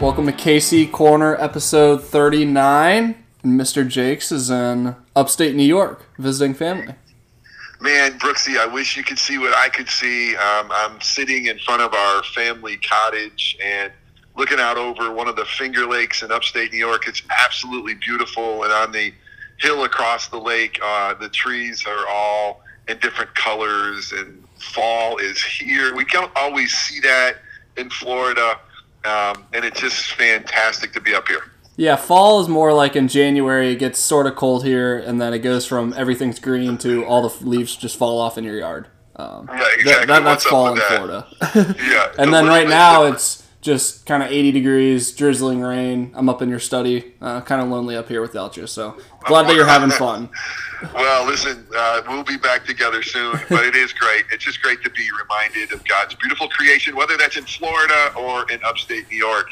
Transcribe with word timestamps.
Welcome 0.00 0.24
to 0.24 0.32
KC 0.32 0.90
Corner, 0.90 1.36
episode 1.38 2.02
39. 2.02 3.22
And 3.42 3.60
Mr. 3.60 3.86
Jakes 3.86 4.32
is 4.32 4.48
in 4.48 4.96
upstate 5.14 5.54
New 5.54 5.62
York 5.62 6.06
visiting 6.16 6.54
family. 6.54 6.94
Man, 7.82 8.18
Brooksy, 8.18 8.56
I 8.56 8.64
wish 8.64 8.96
you 8.96 9.04
could 9.04 9.18
see 9.18 9.36
what 9.36 9.54
I 9.54 9.68
could 9.68 9.90
see. 9.90 10.34
Um, 10.36 10.68
I'm 10.72 10.98
sitting 11.02 11.48
in 11.48 11.58
front 11.58 11.82
of 11.82 11.92
our 11.92 12.22
family 12.22 12.78
cottage 12.78 13.58
and 13.62 13.92
looking 14.38 14.58
out 14.58 14.78
over 14.78 15.12
one 15.12 15.28
of 15.28 15.36
the 15.36 15.44
Finger 15.44 15.84
Lakes 15.86 16.22
in 16.22 16.32
upstate 16.32 16.72
New 16.72 16.78
York. 16.78 17.06
It's 17.06 17.22
absolutely 17.38 17.92
beautiful. 17.92 18.62
And 18.64 18.72
on 18.72 18.92
the 18.92 19.12
hill 19.58 19.84
across 19.84 20.28
the 20.28 20.40
lake, 20.40 20.80
uh, 20.82 21.12
the 21.12 21.28
trees 21.28 21.84
are 21.86 22.08
all 22.08 22.62
in 22.88 22.96
different 23.00 23.34
colors, 23.34 24.12
and 24.12 24.42
fall 24.72 25.18
is 25.18 25.42
here. 25.42 25.94
We 25.94 26.06
don't 26.06 26.32
always 26.36 26.72
see 26.72 27.00
that 27.00 27.36
in 27.76 27.90
Florida, 27.90 28.58
um, 29.04 29.44
and 29.52 29.64
it's 29.64 29.80
just 29.80 30.12
fantastic 30.12 30.92
to 30.92 31.00
be 31.00 31.14
up 31.14 31.28
here. 31.28 31.42
Yeah, 31.76 31.96
fall 31.96 32.40
is 32.40 32.48
more 32.48 32.72
like 32.74 32.94
in 32.96 33.08
January. 33.08 33.72
It 33.72 33.76
gets 33.78 33.98
sort 33.98 34.26
of 34.26 34.36
cold 34.36 34.64
here, 34.64 34.98
and 34.98 35.20
then 35.20 35.32
it 35.32 35.38
goes 35.38 35.66
from 35.66 35.94
everything's 35.96 36.38
green 36.38 36.76
to 36.78 37.04
all 37.06 37.26
the 37.26 37.44
leaves 37.46 37.74
just 37.76 37.96
fall 37.96 38.18
off 38.20 38.36
in 38.36 38.44
your 38.44 38.58
yard. 38.58 38.88
Um, 39.16 39.48
Yeah, 39.50 39.64
exactly. 39.76 40.06
that, 40.06 40.24
that's 40.24 40.44
What's 40.44 40.46
fall 40.46 40.68
in 40.68 40.74
that? 40.76 40.88
Florida. 40.88 41.74
Yeah, 41.82 42.12
and 42.18 42.32
then 42.34 42.46
right 42.46 42.68
now 42.68 43.00
different. 43.04 43.14
it's 43.16 43.46
just 43.60 44.06
kind 44.06 44.22
of 44.22 44.30
80 44.30 44.52
degrees, 44.52 45.12
drizzling 45.12 45.60
rain. 45.60 46.12
I'm 46.14 46.28
up 46.28 46.40
in 46.40 46.48
your 46.48 46.58
study, 46.58 47.14
uh, 47.20 47.42
kind 47.42 47.60
of 47.60 47.68
lonely 47.68 47.94
up 47.94 48.08
here 48.08 48.22
without 48.22 48.56
you. 48.56 48.66
So 48.66 48.96
glad 49.26 49.46
that 49.48 49.54
you're 49.54 49.66
having 49.66 49.90
fun. 49.90 50.28
Well, 50.94 51.26
listen, 51.26 51.66
uh, 51.76 52.00
we'll 52.08 52.24
be 52.24 52.38
back 52.38 52.64
together 52.64 53.02
soon, 53.02 53.38
but 53.50 53.66
it 53.66 53.76
is 53.76 53.92
great. 53.92 54.24
It's 54.32 54.42
just 54.42 54.62
great 54.62 54.82
to 54.82 54.88
be 54.88 55.06
reminded 55.20 55.72
of 55.74 55.86
God's 55.86 56.14
beautiful 56.14 56.48
creation, 56.48 56.96
whether 56.96 57.18
that's 57.18 57.36
in 57.36 57.44
Florida 57.44 58.14
or 58.16 58.50
in 58.50 58.64
upstate 58.64 59.04
New 59.10 59.18
York. 59.18 59.50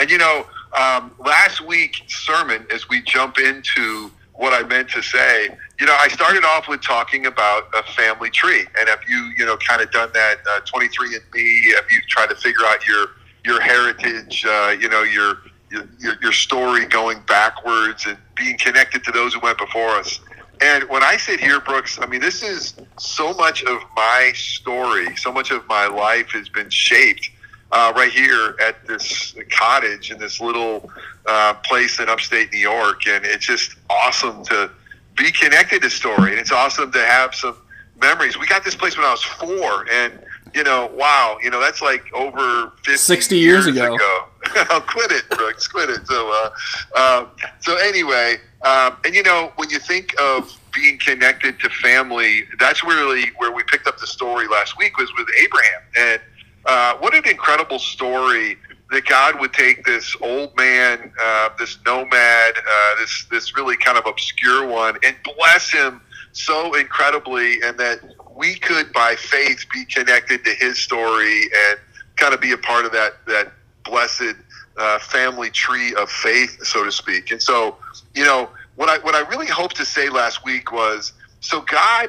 And 0.00 0.10
you 0.10 0.18
know, 0.18 0.46
um, 0.76 1.12
last 1.24 1.60
week's 1.60 2.00
sermon, 2.08 2.66
as 2.72 2.88
we 2.88 3.02
jump 3.02 3.38
into 3.38 4.10
what 4.32 4.52
I 4.52 4.66
meant 4.66 4.90
to 4.90 5.02
say, 5.02 5.48
you 5.78 5.86
know, 5.86 5.96
I 6.00 6.08
started 6.08 6.44
off 6.44 6.66
with 6.66 6.82
talking 6.82 7.26
about 7.26 7.68
a 7.72 7.84
family 7.92 8.30
tree, 8.30 8.66
and 8.76 8.88
have 8.88 9.00
you, 9.08 9.32
you 9.38 9.46
know, 9.46 9.56
kind 9.58 9.80
of 9.80 9.92
done 9.92 10.10
that 10.12 10.38
uh, 10.50 10.60
23 10.60 11.14
and 11.14 11.24
Me? 11.32 11.72
Have 11.76 11.88
you 11.88 12.00
tried 12.08 12.30
to 12.30 12.34
figure 12.34 12.64
out 12.64 12.84
your 12.86 13.06
your 13.44 13.60
heritage? 13.60 14.44
Uh, 14.46 14.76
you 14.78 14.88
know, 14.88 15.02
your 15.02 15.38
your, 15.70 16.16
your 16.22 16.32
story 16.32 16.86
going 16.86 17.20
backwards 17.26 18.06
and 18.06 18.16
being 18.36 18.56
connected 18.58 19.04
to 19.04 19.12
those 19.12 19.34
who 19.34 19.40
went 19.40 19.58
before 19.58 19.90
us. 19.90 20.20
And 20.60 20.84
when 20.88 21.02
I 21.02 21.16
sit 21.16 21.40
here, 21.40 21.60
Brooks, 21.60 21.98
I 22.00 22.06
mean, 22.06 22.20
this 22.20 22.42
is 22.42 22.74
so 22.98 23.34
much 23.34 23.64
of 23.64 23.82
my 23.96 24.32
story, 24.34 25.16
so 25.16 25.32
much 25.32 25.50
of 25.50 25.66
my 25.68 25.86
life 25.86 26.30
has 26.30 26.48
been 26.48 26.70
shaped 26.70 27.30
uh, 27.72 27.92
right 27.96 28.12
here 28.12 28.56
at 28.60 28.86
this 28.86 29.34
cottage 29.50 30.12
in 30.12 30.18
this 30.18 30.40
little 30.40 30.90
uh, 31.26 31.54
place 31.64 31.98
in 31.98 32.08
upstate 32.08 32.52
New 32.52 32.60
York. 32.60 33.06
And 33.08 33.24
it's 33.24 33.46
just 33.46 33.74
awesome 33.90 34.44
to 34.44 34.70
be 35.16 35.32
connected 35.32 35.82
to 35.82 35.90
story. 35.90 36.30
And 36.30 36.38
it's 36.38 36.52
awesome 36.52 36.92
to 36.92 37.04
have 37.04 37.34
some 37.34 37.56
memories. 38.00 38.38
We 38.38 38.46
got 38.46 38.64
this 38.64 38.76
place 38.76 38.96
when 38.96 39.06
I 39.06 39.10
was 39.10 39.22
four. 39.22 39.86
And, 39.90 40.20
you 40.54 40.62
know, 40.62 40.90
wow, 40.94 41.38
you 41.42 41.50
know, 41.50 41.60
that's 41.60 41.82
like 41.82 42.12
over 42.14 42.72
50 42.84 42.96
60 42.96 43.38
years 43.38 43.66
ago. 43.66 43.96
I'll 44.54 44.80
quit 44.80 45.10
it, 45.10 45.28
Brooks. 45.30 45.66
Quit 45.66 45.90
it. 45.90 46.06
So, 46.06 46.50
uh, 46.94 47.00
um, 47.00 47.30
so 47.60 47.76
anyway, 47.76 48.36
um, 48.62 48.96
and 49.04 49.14
you 49.14 49.22
know, 49.22 49.52
when 49.56 49.70
you 49.70 49.78
think 49.78 50.14
of 50.20 50.56
being 50.72 50.98
connected 50.98 51.58
to 51.60 51.68
family, 51.70 52.44
that's 52.58 52.84
really 52.84 53.30
where 53.38 53.52
we 53.52 53.62
picked 53.64 53.86
up 53.86 53.98
the 53.98 54.06
story 54.06 54.46
last 54.48 54.78
week 54.78 54.96
was 54.96 55.12
with 55.16 55.28
Abraham. 55.42 55.80
And 55.96 56.20
uh, 56.66 56.96
what 56.98 57.14
an 57.14 57.28
incredible 57.28 57.78
story 57.78 58.56
that 58.90 59.06
God 59.06 59.40
would 59.40 59.52
take 59.52 59.84
this 59.84 60.16
old 60.20 60.56
man, 60.56 61.12
uh, 61.20 61.48
this 61.58 61.78
nomad, 61.84 62.54
uh, 62.56 62.94
this 62.98 63.26
this 63.30 63.56
really 63.56 63.76
kind 63.76 63.98
of 63.98 64.06
obscure 64.06 64.66
one, 64.66 64.96
and 65.02 65.16
bless 65.36 65.70
him 65.70 66.00
so 66.32 66.74
incredibly, 66.74 67.60
and 67.62 67.78
that 67.78 68.00
we 68.36 68.56
could, 68.56 68.92
by 68.92 69.14
faith, 69.16 69.64
be 69.72 69.84
connected 69.84 70.44
to 70.44 70.50
his 70.50 70.78
story 70.78 71.42
and 71.42 71.78
kind 72.16 72.34
of 72.34 72.40
be 72.40 72.52
a 72.52 72.58
part 72.58 72.84
of 72.84 72.92
that 72.92 73.14
that 73.26 73.52
blessed 73.84 74.34
uh, 74.76 74.98
family 74.98 75.50
tree 75.50 75.94
of 75.94 76.10
faith, 76.10 76.64
so 76.64 76.84
to 76.84 76.90
speak. 76.90 77.30
And 77.30 77.40
so, 77.40 77.76
you 78.14 78.24
know, 78.24 78.50
what 78.76 78.88
I 78.88 78.98
what 78.98 79.14
I 79.14 79.20
really 79.28 79.46
hoped 79.46 79.76
to 79.76 79.84
say 79.84 80.08
last 80.08 80.44
week 80.44 80.72
was, 80.72 81.12
so 81.40 81.60
God 81.60 82.08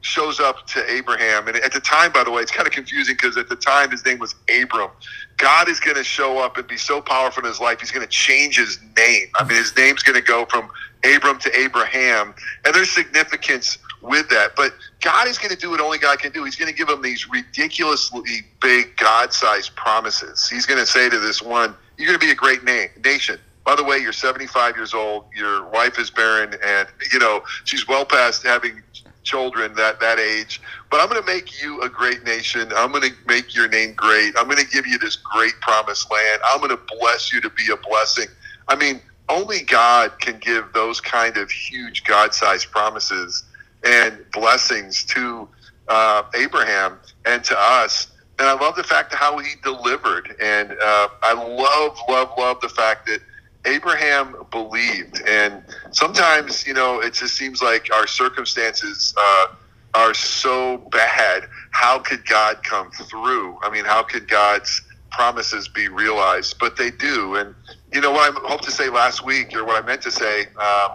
shows 0.00 0.40
up 0.40 0.66
to 0.68 0.90
Abraham, 0.90 1.46
and 1.46 1.56
at 1.58 1.72
the 1.72 1.80
time, 1.80 2.12
by 2.12 2.24
the 2.24 2.30
way, 2.30 2.42
it's 2.42 2.50
kind 2.50 2.66
of 2.66 2.72
confusing 2.72 3.14
because 3.14 3.36
at 3.36 3.48
the 3.48 3.56
time 3.56 3.90
his 3.90 4.04
name 4.04 4.18
was 4.18 4.34
Abram. 4.48 4.90
God 5.36 5.68
is 5.68 5.80
going 5.80 5.96
to 5.96 6.04
show 6.04 6.38
up 6.38 6.56
and 6.58 6.66
be 6.66 6.76
so 6.76 7.00
powerful 7.00 7.42
in 7.42 7.48
his 7.48 7.60
life, 7.60 7.80
he's 7.80 7.90
going 7.90 8.04
to 8.04 8.10
change 8.10 8.58
his 8.58 8.78
name. 8.96 9.28
I 9.38 9.44
mean, 9.44 9.56
his 9.56 9.74
name's 9.76 10.02
going 10.02 10.16
to 10.16 10.26
go 10.26 10.46
from 10.46 10.70
Abram 11.04 11.38
to 11.40 11.58
Abraham, 11.58 12.34
and 12.64 12.74
there's 12.74 12.90
significance 12.90 13.78
with 14.02 14.28
that. 14.30 14.56
But 14.56 14.72
God 15.00 15.28
is 15.28 15.38
going 15.38 15.50
to 15.50 15.56
do 15.56 15.70
what 15.70 15.80
only 15.80 15.98
God 15.98 16.18
can 16.18 16.32
do. 16.32 16.44
He's 16.44 16.56
going 16.56 16.70
to 16.70 16.76
give 16.76 16.88
him 16.88 17.02
these 17.02 17.28
ridiculously 17.28 18.42
big 18.60 18.96
God-sized 18.96 19.74
promises. 19.76 20.48
He's 20.48 20.66
going 20.66 20.80
to 20.80 20.86
say 20.86 21.08
to 21.08 21.18
this 21.18 21.42
one, 21.42 21.74
"You're 21.96 22.06
going 22.06 22.18
to 22.18 22.24
be 22.24 22.32
a 22.32 22.36
great 22.36 22.64
na- 22.64 22.92
nation." 23.04 23.38
By 23.64 23.76
the 23.76 23.84
way, 23.84 23.98
you're 23.98 24.12
75 24.12 24.76
years 24.76 24.94
old. 24.94 25.26
Your 25.36 25.66
wife 25.68 25.98
is 25.98 26.10
barren, 26.10 26.54
and 26.64 26.88
you 27.12 27.18
know 27.18 27.42
she's 27.64 27.86
well 27.86 28.04
past 28.04 28.42
having 28.42 28.82
children 29.22 29.74
that 29.74 30.00
that 30.00 30.18
age. 30.18 30.60
But 30.90 31.00
I'm 31.00 31.08
going 31.08 31.22
to 31.22 31.26
make 31.26 31.62
you 31.62 31.80
a 31.82 31.88
great 31.88 32.24
nation. 32.24 32.72
I'm 32.74 32.90
going 32.90 33.04
to 33.04 33.14
make 33.26 33.54
your 33.54 33.68
name 33.68 33.94
great. 33.94 34.34
I'm 34.36 34.46
going 34.46 34.58
to 34.58 34.66
give 34.66 34.86
you 34.86 34.98
this 34.98 35.16
great 35.16 35.54
promised 35.60 36.10
land. 36.10 36.40
I'm 36.44 36.58
going 36.58 36.70
to 36.70 36.80
bless 36.98 37.32
you 37.32 37.40
to 37.42 37.50
be 37.50 37.70
a 37.72 37.76
blessing. 37.76 38.26
I 38.68 38.76
mean, 38.76 39.00
only 39.30 39.60
God 39.62 40.18
can 40.18 40.38
give 40.38 40.72
those 40.74 41.00
kind 41.00 41.36
of 41.36 41.50
huge 41.50 42.04
God-sized 42.04 42.70
promises 42.70 43.44
and 43.84 44.18
blessings 44.32 45.04
to 45.06 45.48
uh, 45.88 46.22
Abraham 46.34 46.98
and 47.24 47.42
to 47.44 47.58
us. 47.58 48.08
And 48.38 48.48
I 48.48 48.54
love 48.54 48.74
the 48.76 48.84
fact 48.84 49.12
of 49.12 49.18
how 49.18 49.38
he 49.38 49.50
delivered. 49.62 50.34
And 50.40 50.72
uh, 50.72 51.08
I 51.22 51.34
love, 51.34 51.98
love, 52.08 52.32
love 52.38 52.60
the 52.60 52.68
fact 52.68 53.06
that 53.06 53.20
Abraham 53.66 54.34
believed. 54.50 55.22
And 55.28 55.62
sometimes, 55.92 56.66
you 56.66 56.74
know, 56.74 57.00
it 57.00 57.12
just 57.12 57.36
seems 57.36 57.60
like 57.60 57.88
our 57.94 58.06
circumstances 58.06 59.14
uh, 59.18 59.46
are 59.94 60.14
so 60.14 60.78
bad. 60.90 61.44
How 61.72 61.98
could 61.98 62.26
God 62.26 62.62
come 62.62 62.90
through? 62.90 63.58
I 63.62 63.70
mean, 63.70 63.84
how 63.84 64.02
could 64.02 64.28
God's 64.28 64.82
promises 65.10 65.68
be 65.68 65.88
realized? 65.88 66.56
But 66.58 66.76
they 66.76 66.90
do. 66.90 67.36
And, 67.36 67.54
you 67.92 68.00
know, 68.00 68.09
what 68.20 68.44
I 68.44 68.48
hope 68.48 68.60
to 68.62 68.70
say 68.70 68.88
last 68.88 69.24
week, 69.24 69.54
or 69.54 69.64
what 69.64 69.82
I 69.82 69.86
meant 69.86 70.02
to 70.02 70.10
say, 70.10 70.46
um, 70.56 70.92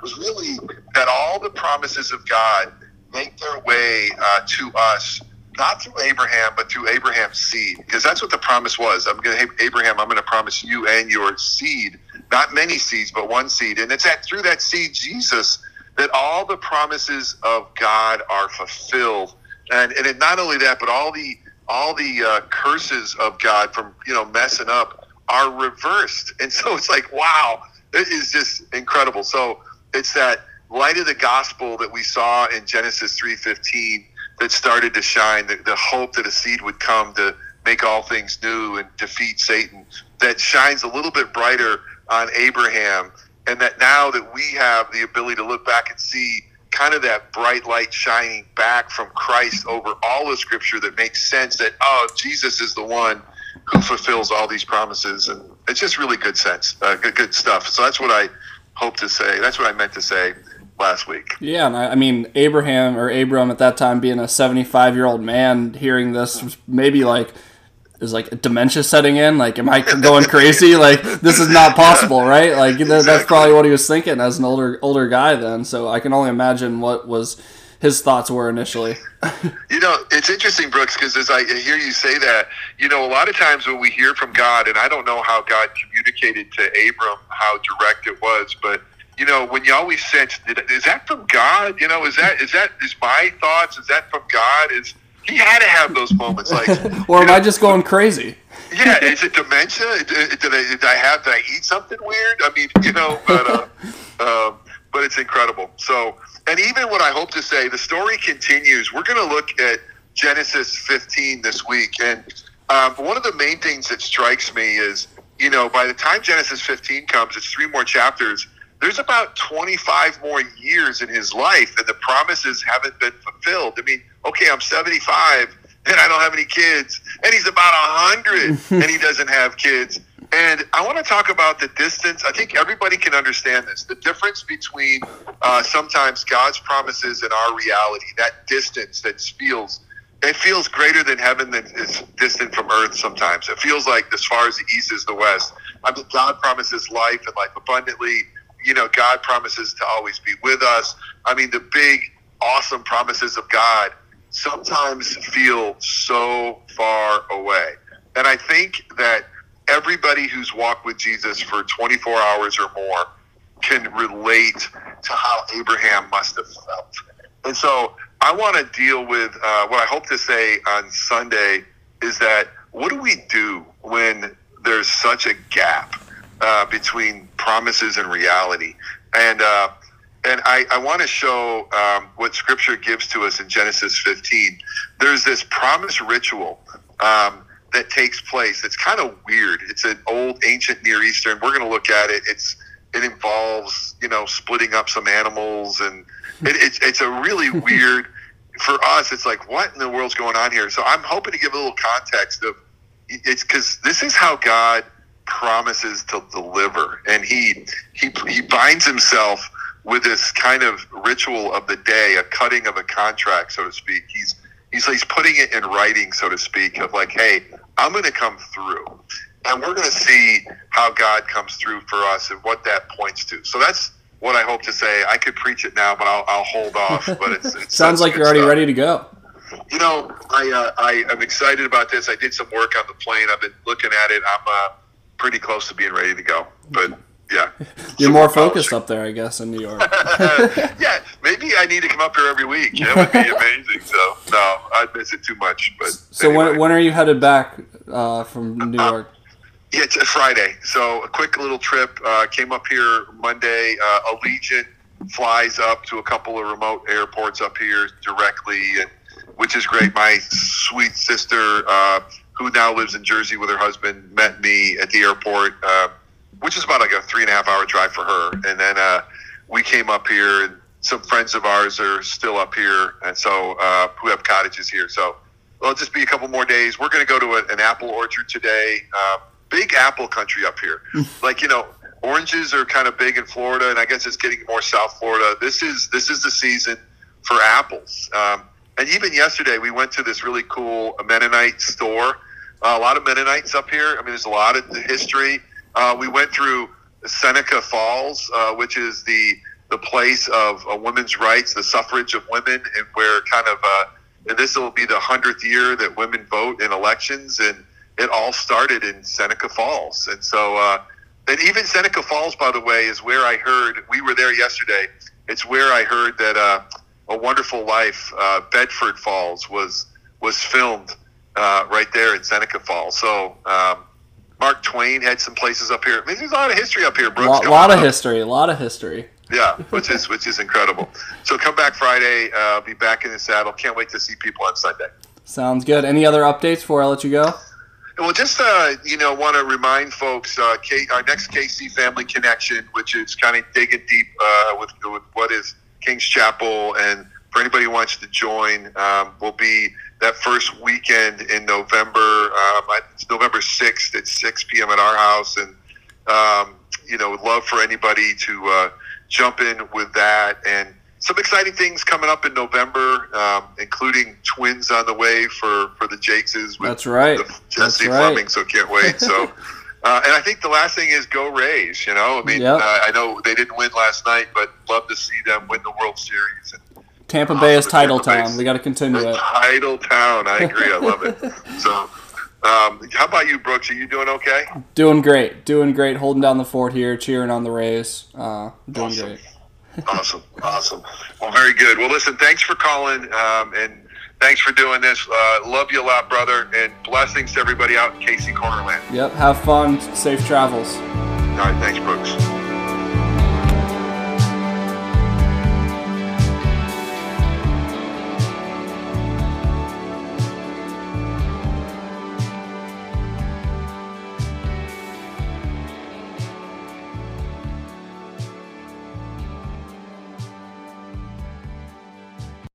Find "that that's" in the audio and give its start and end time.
72.78-73.24